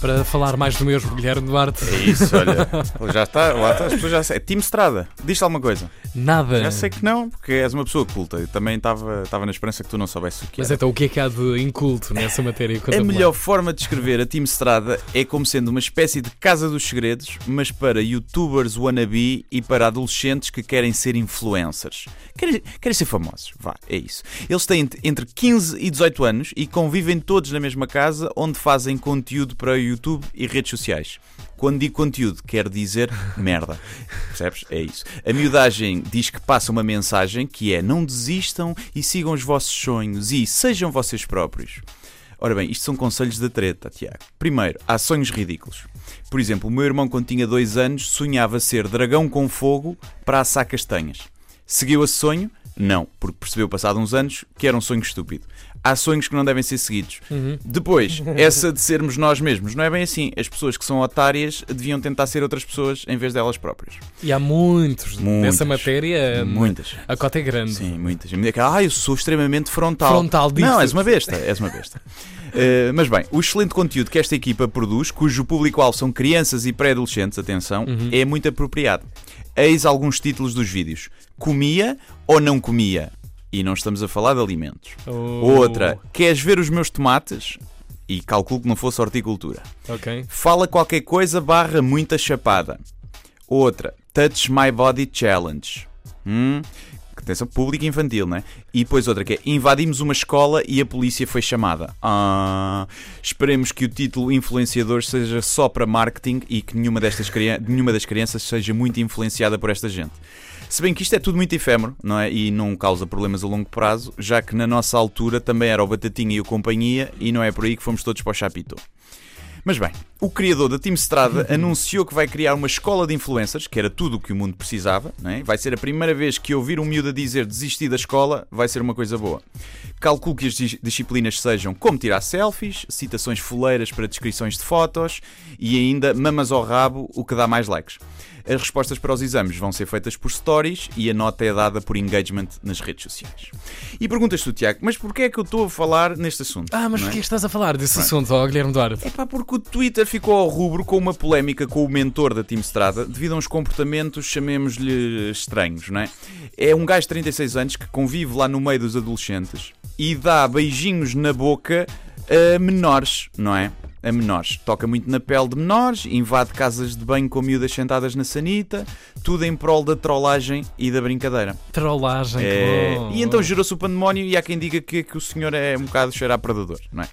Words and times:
Para 0.00 0.24
falar 0.24 0.56
mais 0.56 0.76
do 0.76 0.84
mesmo, 0.84 1.14
Guilherme 1.14 1.46
Duarte. 1.48 1.84
É 1.88 1.96
isso, 2.04 2.34
olha. 2.36 2.68
Já 3.12 3.22
está, 3.24 3.52
lá 3.52 3.72
está, 3.72 3.86
as 3.86 3.92
pessoas 3.94 4.12
já 4.12 4.22
sabem. 4.22 4.42
Time 4.44 4.60
Estrada, 4.60 5.08
diz-te 5.24 5.42
alguma 5.42 5.60
coisa. 5.60 5.90
Nada. 6.14 6.60
Já 6.62 6.70
sei 6.70 6.90
que 6.90 7.04
não, 7.04 7.28
porque 7.30 7.52
és 7.52 7.72
uma 7.74 7.84
pessoa 7.84 8.04
culta. 8.06 8.36
Eu 8.36 8.48
também 8.48 8.76
estava 8.76 9.22
estava 9.22 9.44
na 9.46 9.50
esperança 9.52 9.82
que 9.82 9.90
tu 9.90 9.98
não 9.98 10.06
soubesses 10.06 10.42
o 10.42 10.46
que 10.46 10.60
Mas 10.60 10.68
era. 10.70 10.76
então 10.76 10.88
o 10.88 10.92
que 10.94 11.04
é 11.04 11.08
que 11.08 11.18
há 11.20 11.28
de 11.28 11.60
inculto 11.60 12.14
nessa 12.14 12.42
matéria? 12.42 12.80
A 12.98 13.04
melhor 13.04 13.32
forma 13.32 13.72
de 13.72 13.78
descrever 13.80 14.20
a 14.20 14.26
Team 14.26 14.44
Estrada 14.44 15.00
é 15.14 15.24
como 15.24 15.44
sendo 15.46 15.68
uma 15.68 15.80
espécie 15.80 16.20
de 16.20 16.30
casa 16.30 16.68
dos 16.68 16.82
segredos, 16.84 17.38
mas 17.46 17.70
para 17.70 18.00
youtubers 18.02 18.76
wannabe 18.76 19.44
e 19.50 19.60
para 19.62 19.86
adolescentes 19.88 20.50
que 20.50 20.62
querem 20.62 20.92
ser 20.92 21.16
influencers. 21.16 22.06
Querem, 22.38 22.62
querem 22.80 22.94
ser 22.94 23.04
famosos, 23.06 23.52
vá, 23.58 23.74
é 23.88 23.96
isso. 23.96 24.22
Eles 24.48 24.66
têm 24.66 24.80
ent- 24.82 24.96
entre 25.02 25.24
15 25.26 25.76
e 25.78 25.90
18 25.90 26.24
anos 26.24 26.50
e 26.56 26.66
convivem 26.66 27.18
todos 27.18 27.50
na 27.52 27.60
mesma 27.60 27.86
casa 27.86 28.30
onde 28.36 28.58
fazem 28.58 28.96
conteúdo 28.98 29.56
para 29.56 29.78
YouTube 29.86 30.26
e 30.34 30.46
redes 30.46 30.70
sociais. 30.70 31.18
Quando 31.56 31.80
digo 31.80 31.94
conteúdo, 31.94 32.42
quer 32.42 32.68
dizer 32.68 33.10
merda. 33.36 33.78
Percebes? 34.28 34.64
É 34.70 34.80
isso. 34.80 35.04
A 35.24 35.32
miudagem 35.32 36.02
diz 36.02 36.30
que 36.30 36.40
passa 36.40 36.70
uma 36.70 36.82
mensagem 36.82 37.46
que 37.46 37.74
é 37.74 37.80
não 37.80 38.04
desistam 38.04 38.74
e 38.94 39.02
sigam 39.02 39.32
os 39.32 39.42
vossos 39.42 39.72
sonhos 39.72 40.32
e 40.32 40.46
sejam 40.46 40.90
vocês 40.90 41.24
próprios. 41.24 41.80
Ora 42.38 42.54
bem, 42.54 42.70
isto 42.70 42.84
são 42.84 42.94
conselhos 42.94 43.38
da 43.38 43.48
treta, 43.48 43.88
Tiago. 43.88 44.18
Primeiro, 44.38 44.78
há 44.86 44.98
sonhos 44.98 45.30
ridículos. 45.30 45.84
Por 46.30 46.38
exemplo, 46.38 46.68
o 46.68 46.72
meu 46.72 46.84
irmão, 46.84 47.08
quando 47.08 47.26
tinha 47.26 47.46
dois 47.46 47.78
anos, 47.78 48.08
sonhava 48.08 48.60
ser 48.60 48.86
dragão 48.88 49.28
com 49.28 49.48
fogo 49.48 49.96
para 50.24 50.40
assar 50.40 50.66
castanhas. 50.66 51.20
Seguiu 51.66 52.04
esse 52.04 52.12
sonho? 52.12 52.50
Não, 52.78 53.06
porque 53.18 53.36
percebeu, 53.40 53.68
passado 53.68 53.98
uns 53.98 54.12
anos, 54.12 54.44
que 54.58 54.66
era 54.66 54.76
um 54.76 54.80
sonho 54.80 55.00
estúpido. 55.00 55.44
Há 55.82 55.94
sonhos 55.94 56.26
que 56.26 56.34
não 56.34 56.44
devem 56.44 56.62
ser 56.62 56.78
seguidos. 56.78 57.20
Depois, 57.64 58.20
essa 58.36 58.72
de 58.72 58.80
sermos 58.80 59.16
nós 59.16 59.40
mesmos. 59.40 59.74
Não 59.74 59.84
é 59.84 59.88
bem 59.90 60.02
assim. 60.02 60.32
As 60.36 60.48
pessoas 60.48 60.76
que 60.76 60.84
são 60.84 60.98
otárias 61.00 61.64
deviam 61.68 62.00
tentar 62.00 62.26
ser 62.26 62.42
outras 62.42 62.64
pessoas 62.64 63.04
em 63.06 63.16
vez 63.16 63.32
delas 63.32 63.56
próprias. 63.56 63.94
E 64.22 64.32
há 64.32 64.38
muitos 64.38 65.16
Muitas. 65.16 65.42
nessa 65.42 65.64
matéria. 65.64 66.44
Muitas. 66.44 66.96
A 67.06 67.16
cota 67.16 67.38
é 67.38 67.42
grande. 67.42 67.72
Sim, 67.74 67.96
muitas. 67.98 68.32
A 68.32 68.36
mulher 68.36 68.52
que, 68.52 68.60
Ah, 68.60 68.82
eu 68.82 68.90
sou 68.90 69.14
extremamente 69.14 69.70
frontal. 69.70 70.10
Frontal, 70.10 70.50
diz-te. 70.50 70.68
Não, 70.68 70.80
és 70.80 70.92
uma 70.92 71.04
besta, 71.04 71.36
és 71.36 71.60
uma 71.60 71.68
besta. 71.70 72.02
Uh, 72.48 72.92
mas 72.94 73.08
bem, 73.08 73.24
o 73.30 73.38
excelente 73.38 73.72
conteúdo 73.72 74.10
que 74.10 74.18
esta 74.18 74.34
equipa 74.34 74.66
produz, 74.66 75.10
cujo 75.12 75.44
público-alvo 75.44 75.96
são 75.96 76.10
crianças 76.10 76.66
e 76.66 76.72
pré-adolescentes, 76.72 77.38
atenção, 77.38 77.84
Uhum. 77.84 78.08
é 78.10 78.24
muito 78.24 78.48
apropriado. 78.48 79.04
Eis 79.56 79.86
alguns 79.86 80.20
títulos 80.20 80.52
dos 80.54 80.68
vídeos: 80.68 81.08
Comia 81.38 81.96
ou 82.26 82.40
não 82.40 82.60
comia? 82.60 83.10
E 83.52 83.62
não 83.62 83.72
estamos 83.72 84.02
a 84.02 84.08
falar 84.08 84.34
de 84.34 84.40
alimentos. 84.40 84.90
Oh, 85.06 85.12
Outra: 85.58 85.98
Queres 86.12 86.40
ver 86.40 86.58
os 86.58 86.68
meus 86.68 86.90
tomates? 86.90 87.58
E 88.08 88.20
calculo 88.20 88.60
que 88.60 88.68
não 88.68 88.76
fosse 88.76 89.00
horticultura. 89.00 89.62
Ok. 89.88 90.24
Fala 90.28 90.68
qualquer 90.68 91.00
coisa 91.00 91.40
barra 91.40 91.80
muita 91.82 92.16
chapada. 92.18 92.78
Outra, 93.48 93.94
Touch 94.12 94.50
My 94.50 94.70
Body 94.70 95.08
Challenge. 95.12 95.88
Hum, 96.24 96.62
atenção, 97.22 97.46
público 97.46 97.84
infantil, 97.84 98.26
né? 98.26 98.42
E 98.72 98.84
depois 98.84 99.08
outra 99.08 99.24
que 99.24 99.34
é 99.34 99.38
Invadimos 99.44 100.00
uma 100.00 100.12
escola 100.12 100.62
e 100.66 100.80
a 100.80 100.86
polícia 100.86 101.26
foi 101.26 101.42
chamada. 101.42 101.94
Ah, 102.02 102.86
esperemos 103.22 103.72
que 103.72 103.84
o 103.84 103.88
título 103.88 104.32
influenciador 104.32 105.02
seja 105.02 105.40
só 105.42 105.68
para 105.68 105.86
marketing 105.86 106.42
e 106.48 106.62
que 106.62 106.76
nenhuma, 106.76 107.00
destas 107.00 107.30
nenhuma 107.66 107.92
das 107.92 108.04
crianças 108.04 108.42
seja 108.42 108.74
muito 108.74 109.00
influenciada 109.00 109.58
por 109.58 109.70
esta 109.70 109.88
gente. 109.88 110.12
Se 110.68 110.82
bem 110.82 110.92
que 110.92 111.02
isto 111.02 111.14
é 111.14 111.18
tudo 111.18 111.36
muito 111.36 111.52
efêmero, 111.52 111.96
não 112.02 112.18
é? 112.18 112.30
E 112.30 112.50
não 112.50 112.76
causa 112.76 113.06
problemas 113.06 113.44
a 113.44 113.46
longo 113.46 113.68
prazo, 113.68 114.12
já 114.18 114.42
que 114.42 114.54
na 114.54 114.66
nossa 114.66 114.98
altura 114.98 115.40
também 115.40 115.68
era 115.68 115.82
o 115.82 115.86
Batatinha 115.86 116.34
e 116.34 116.40
o 116.40 116.44
Companhia 116.44 117.12
e 117.20 117.30
não 117.30 117.42
é 117.42 117.52
por 117.52 117.64
aí 117.64 117.76
que 117.76 117.82
fomos 117.82 118.02
todos 118.02 118.22
para 118.22 118.32
o 118.32 118.34
Chapitão. 118.34 118.76
Mas 119.64 119.78
bem, 119.78 119.90
o 120.20 120.30
criador 120.30 120.68
da 120.68 120.78
Team 120.78 120.94
Strada 120.94 121.46
anunciou 121.52 122.04
que 122.06 122.14
vai 122.14 122.26
criar 122.26 122.54
uma 122.54 122.66
escola 122.66 123.06
de 123.06 123.14
influencers, 123.14 123.66
que 123.66 123.78
era 123.78 123.90
tudo 123.90 124.16
o 124.16 124.20
que 124.20 124.32
o 124.32 124.36
mundo 124.36 124.56
precisava. 124.56 125.12
É? 125.24 125.42
Vai 125.42 125.58
ser 125.58 125.74
a 125.74 125.76
primeira 125.76 126.14
vez 126.14 126.38
que 126.38 126.54
ouvir 126.54 126.80
um 126.80 126.84
miúdo 126.84 127.10
a 127.10 127.12
dizer 127.12 127.44
desistir 127.44 127.88
da 127.88 127.96
escola 127.96 128.46
vai 128.50 128.68
ser 128.68 128.80
uma 128.80 128.94
coisa 128.94 129.18
boa. 129.18 129.42
Calculo 130.00 130.36
que 130.36 130.46
as 130.46 130.54
dis- 130.54 130.78
disciplinas 130.82 131.40
sejam 131.40 131.74
como 131.74 131.98
tirar 131.98 132.20
selfies, 132.20 132.86
citações 132.88 133.38
foleiras 133.38 133.90
para 133.90 134.06
descrições 134.06 134.56
de 134.56 134.62
fotos 134.62 135.20
e 135.58 135.76
ainda 135.78 136.12
mamas 136.14 136.50
ao 136.52 136.62
rabo, 136.62 137.10
o 137.14 137.24
que 137.24 137.34
dá 137.34 137.46
mais 137.46 137.68
likes. 137.68 137.98
As 138.48 138.60
respostas 138.60 138.96
para 138.96 139.12
os 139.12 139.20
exames 139.22 139.56
vão 139.56 139.72
ser 139.72 139.86
feitas 139.86 140.16
por 140.16 140.30
stories 140.30 140.88
e 140.96 141.10
a 141.10 141.14
nota 141.14 141.44
é 141.44 141.52
dada 141.52 141.80
por 141.80 141.96
engagement 141.96 142.46
nas 142.62 142.78
redes 142.78 143.02
sociais. 143.02 143.50
E 143.98 144.06
perguntas 144.06 144.40
tu, 144.40 144.52
Tiago, 144.52 144.78
mas 144.82 144.96
porquê 144.96 145.22
é 145.22 145.28
que 145.28 145.36
eu 145.36 145.42
estou 145.42 145.64
a 145.64 145.70
falar 145.70 146.16
neste 146.16 146.42
assunto? 146.42 146.72
Ah, 146.72 146.88
mas 146.88 147.00
é? 147.00 147.04
porquê 147.06 147.18
estás 147.18 147.44
a 147.44 147.48
falar 147.48 147.76
desse 147.76 147.98
assunto, 147.98 148.32
ó, 148.32 148.46
Guilherme 148.46 148.72
Duarte? 148.72 149.04
É 149.04 149.10
pá, 149.10 149.26
porque 149.26 149.56
o 149.56 149.58
Twitter 149.58 150.05
ficou 150.06 150.34
ao 150.34 150.48
rubro 150.48 150.84
com 150.84 150.96
uma 150.96 151.12
polémica 151.12 151.66
com 151.66 151.84
o 151.84 151.88
mentor 151.88 152.32
da 152.32 152.44
Team 152.44 152.60
Strada 152.60 153.04
devido 153.04 153.34
a 153.34 153.38
uns 153.38 153.46
comportamentos, 153.46 154.24
chamemos-lhe 154.24 155.30
estranhos, 155.30 155.88
não 155.90 156.00
é? 156.00 156.10
É 156.56 156.74
um 156.74 156.86
gajo 156.86 157.02
de 157.02 157.08
36 157.08 157.56
anos 157.56 157.76
que 157.76 157.86
convive 157.88 158.34
lá 158.34 158.48
no 158.48 158.60
meio 158.60 158.78
dos 158.78 158.96
adolescentes 158.96 159.72
e 159.98 160.14
dá 160.14 160.46
beijinhos 160.46 161.14
na 161.14 161.32
boca 161.32 161.86
a 162.28 162.58
menores, 162.58 163.28
não 163.36 163.54
é? 163.56 163.70
A 164.02 164.12
menores. 164.12 164.56
Toca 164.64 164.86
muito 164.86 165.10
na 165.10 165.18
pele 165.18 165.48
de 165.48 165.56
menores, 165.56 166.06
invade 166.06 166.52
casas 166.52 166.96
de 166.96 167.04
banho 167.04 167.28
com 167.28 167.42
miúdas 167.42 167.72
sentadas 167.72 168.14
na 168.14 168.22
sanita, 168.22 168.86
tudo 169.24 169.44
em 169.44 169.56
prol 169.56 169.82
da 169.82 169.96
trollagem 169.96 170.64
e 170.78 170.92
da 170.92 171.00
brincadeira. 171.00 171.56
Trollagem, 171.72 172.40
que 172.40 172.46
É, 172.46 172.94
bom. 172.96 173.10
e 173.12 173.22
então 173.22 173.42
gerou-se 173.42 173.74
o 173.74 173.76
pandemónio 173.76 174.24
e 174.24 174.36
há 174.36 174.42
quem 174.42 174.58
diga 174.58 174.80
que, 174.80 175.02
que 175.02 175.16
o 175.16 175.20
senhor 175.20 175.52
é 175.54 175.76
um 175.76 175.82
bocado 175.86 176.12
cheirar 176.12 176.38
predador, 176.38 176.78
não 176.92 177.02
é? 177.02 177.08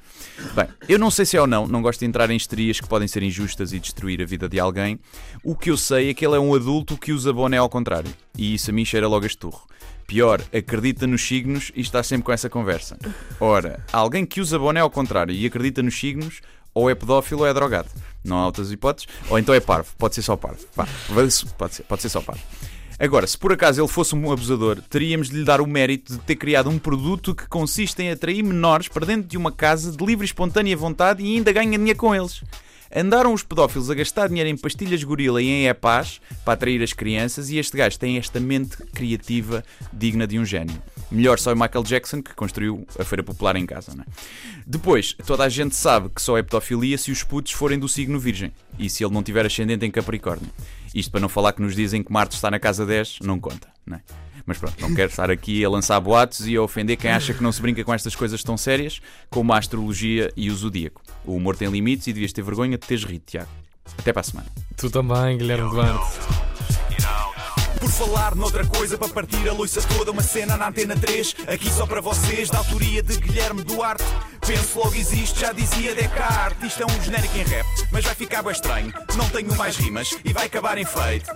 Bem, 0.56 0.68
eu 0.88 1.00
não 1.00 1.10
sei 1.10 1.26
se 1.26 1.36
é 1.36 1.42
ou 1.42 1.48
não, 1.48 1.66
não 1.68 1.82
gosto 1.82 2.02
de 2.02 2.06
entrar 2.06 2.30
em 2.30 2.36
histerias 2.36 2.80
que 2.80 2.88
podem 2.88 3.08
ser 3.08 3.24
injustas 3.24 3.74
e 3.74 3.80
destruir 3.80 4.22
a 4.22 4.26
vida 4.26 4.48
de 4.48 4.60
alguém. 4.60 5.00
O 5.44 5.56
que 5.56 5.72
eu 5.72 5.78
sei 5.78 6.12
é 6.12 6.14
que 6.14 6.24
ele 6.24 6.36
é 6.36 6.40
um 6.40 6.54
adulto 6.54 6.96
que 6.96 7.12
usa 7.12 7.34
boné 7.34 7.58
ao 7.58 7.70
contrário. 7.70 8.12
E 8.38 8.56
isso 8.56 8.72
a 8.72 8.74
mim 8.74 8.84
cheira 8.84 9.08
logo 9.08 9.24
a 9.24 9.28
esturro. 9.28 9.62
Pior, 10.08 10.42
acredita 10.54 11.08
nos 11.08 11.22
signos 11.22 11.72
e 11.76 11.82
está 11.82 12.04
sempre 12.04 12.26
com 12.26 12.32
essa 12.32 12.50
conversa. 12.50 12.98
Ora, 13.40 13.84
alguém 13.92 14.26
que 14.26 14.42
usa 14.42 14.60
boné 14.60 14.80
ao 14.80 14.90
contrário 14.90 15.34
e 15.34 15.46
acredita 15.46 15.82
nos 15.82 15.98
signos, 15.98 16.42
ou 16.74 16.90
é 16.90 16.96
pedófilo 16.96 17.42
ou 17.42 17.48
é 17.48 17.54
drogado. 17.54 17.90
Não 18.24 18.38
há 18.38 18.46
outras 18.46 18.72
hipóteses. 18.72 19.08
Ou 19.30 19.38
então 19.38 19.54
é 19.54 19.60
parvo. 19.60 19.94
Pode 19.98 20.16
ser 20.16 20.22
só 20.22 20.36
parvo. 20.36 20.66
Pode 20.76 21.32
ser, 21.32 21.84
pode 21.84 22.02
ser 22.02 22.10
só 22.10 22.22
parvo. 22.22 22.42
Agora, 23.00 23.26
se 23.28 23.38
por 23.38 23.52
acaso 23.52 23.82
ele 23.82 23.88
fosse 23.88 24.16
um 24.16 24.32
abusador, 24.32 24.80
teríamos 24.90 25.30
de 25.30 25.38
lhe 25.38 25.44
dar 25.44 25.62
o 25.62 25.68
mérito 25.68 26.14
de 26.14 26.20
ter 26.20 26.36
criado 26.36 26.70
um 26.70 26.78
produto 26.78 27.34
que 27.36 27.48
consiste 27.48 28.02
em 28.02 28.12
atrair 28.12 28.44
menores 28.44 28.88
para 28.88 29.06
dentro 29.06 29.28
de 29.28 29.38
uma 29.38 29.52
casa 29.52 29.92
de 29.92 30.06
livre 30.06 30.24
e 30.24 30.28
espontânea 30.28 30.78
vontade 30.78 31.24
e 31.24 31.36
ainda 31.36 31.52
ganha 31.52 31.78
dinheiro 31.78 32.00
com 32.00 32.16
eles. 32.16 32.44
Andaram 32.96 33.34
os 33.34 33.42
pedófilos 33.42 33.90
a 33.90 33.96
gastar 33.96 34.28
dinheiro 34.28 34.50
em 34.50 34.56
pastilhas 34.56 35.04
gorila 35.04 35.42
e 35.42 35.48
em 35.48 35.68
epás 35.68 36.22
para 36.46 36.54
atrair 36.54 36.82
as 36.84 36.94
crianças 36.94 37.50
e 37.50 37.58
este 37.58 37.76
gajo 37.76 37.98
tem 37.98 38.18
esta 38.18 38.40
mente 38.40 38.78
criativa 38.94 39.64
digna 39.92 40.28
de 40.28 40.38
um 40.38 40.46
gênio. 40.46 40.80
Melhor 41.12 41.40
só 41.40 41.52
é 41.52 41.56
Michael 41.56 41.84
Jackson 41.84 42.22
que 42.22 42.36
construiu 42.36 42.86
a 43.00 43.04
Feira 43.04 43.24
Popular 43.24 43.56
em 43.56 43.66
casa, 43.66 43.96
não 43.96 44.04
é? 44.04 44.06
Depois, 44.66 45.14
toda 45.26 45.44
a 45.44 45.50
gente 45.50 45.76
sabe 45.76 46.10
que 46.10 46.22
só 46.22 46.38
é 46.38 46.44
pedofilia 46.44 46.98
se 46.98 47.12
os 47.12 47.24
putos 47.24 47.52
forem 47.52 47.80
do 47.80 47.90
signo 47.90 48.20
virgem 48.20 48.54
e 48.78 48.90
se 48.90 49.04
ele 49.04 49.14
não 49.14 49.24
tiver 49.24 49.46
ascendente 49.46 49.86
em 49.86 49.92
Capricórnio. 49.92 50.50
Isto 50.94 51.12
para 51.12 51.20
não 51.20 51.30
falar 51.30 51.54
que 51.54 51.62
nos 51.62 51.76
dizem 51.76 52.04
que 52.04 52.12
Marte 52.14 52.36
está 52.36 52.52
na 52.52 52.60
casa 52.60 52.86
10, 52.86 53.20
não 53.22 53.40
conta, 53.40 53.68
não 53.86 53.98
é? 53.98 54.02
Mas 54.46 54.58
pronto, 54.58 54.76
não 54.82 54.94
quero 54.94 55.10
estar 55.10 55.32
aqui 55.32 55.64
a 55.64 55.70
lançar 55.70 56.00
boatos 56.00 56.48
e 56.48 56.56
a 56.56 56.62
ofender 56.62 56.98
quem 56.98 57.12
acha 57.12 57.34
que 57.34 57.42
não 57.42 57.52
se 57.52 57.62
brinca 57.62 57.84
com 57.84 57.94
estas 57.94 58.16
coisas 58.16 58.44
tão 58.44 58.58
sérias 58.58 59.00
como 59.30 59.54
a 59.54 59.58
astrologia 59.58 60.32
e 60.36 60.50
o 60.50 60.56
zodíaco. 60.56 61.02
O 61.26 61.36
humor 61.36 61.56
tem 61.56 61.70
limites 61.70 62.08
e 62.08 62.14
devias 62.14 62.34
ter 62.34 62.42
vergonha 62.42 62.78
de 62.78 62.86
teres 62.86 63.04
rido, 63.04 63.24
Tiago. 63.26 63.50
Até 63.98 64.12
para 64.12 64.22
a 64.22 64.24
semana. 64.24 64.48
Tu 64.76 64.90
também, 64.90 65.38
Guilherme 65.38 65.70
Duarte. 65.70 66.20
Por 67.80 67.90
falar 67.90 68.34
noutra 68.34 68.66
coisa, 68.66 68.98
para 68.98 69.10
partir 69.10 69.48
a 69.50 69.52
loiça 69.52 69.82
toda, 69.82 70.12
uma 70.12 70.24
cena 70.24 70.56
na 70.56 70.70
antena 70.70 70.96
3, 70.96 71.36
aqui 71.48 71.70
só 71.70 71.86
para 71.86 72.00
vocês, 72.00 72.50
da 72.50 72.60
autoria 72.60 73.04
de 73.04 73.18
Guilherme 73.18 73.62
Duarte. 73.62 74.06
Penso 74.48 74.80
logo 74.80 74.96
existe, 74.96 75.42
já 75.42 75.52
dizia 75.52 75.94
Descartes. 75.94 76.70
Isto 76.70 76.84
é 76.84 76.86
um 76.86 77.04
genérico 77.04 77.38
em 77.38 77.44
rap, 77.44 77.66
mas 77.92 78.06
vai 78.06 78.16
ficar 78.16 78.42
bem 78.42 78.54
estranho. 78.54 78.94
Não 79.18 79.28
tenho 79.30 79.54
mais 79.58 79.76
rimas 79.76 80.18
e 80.24 80.32
vai 80.32 80.46
acabar 80.46 80.78
em 80.78 80.86
feito. 80.86 81.30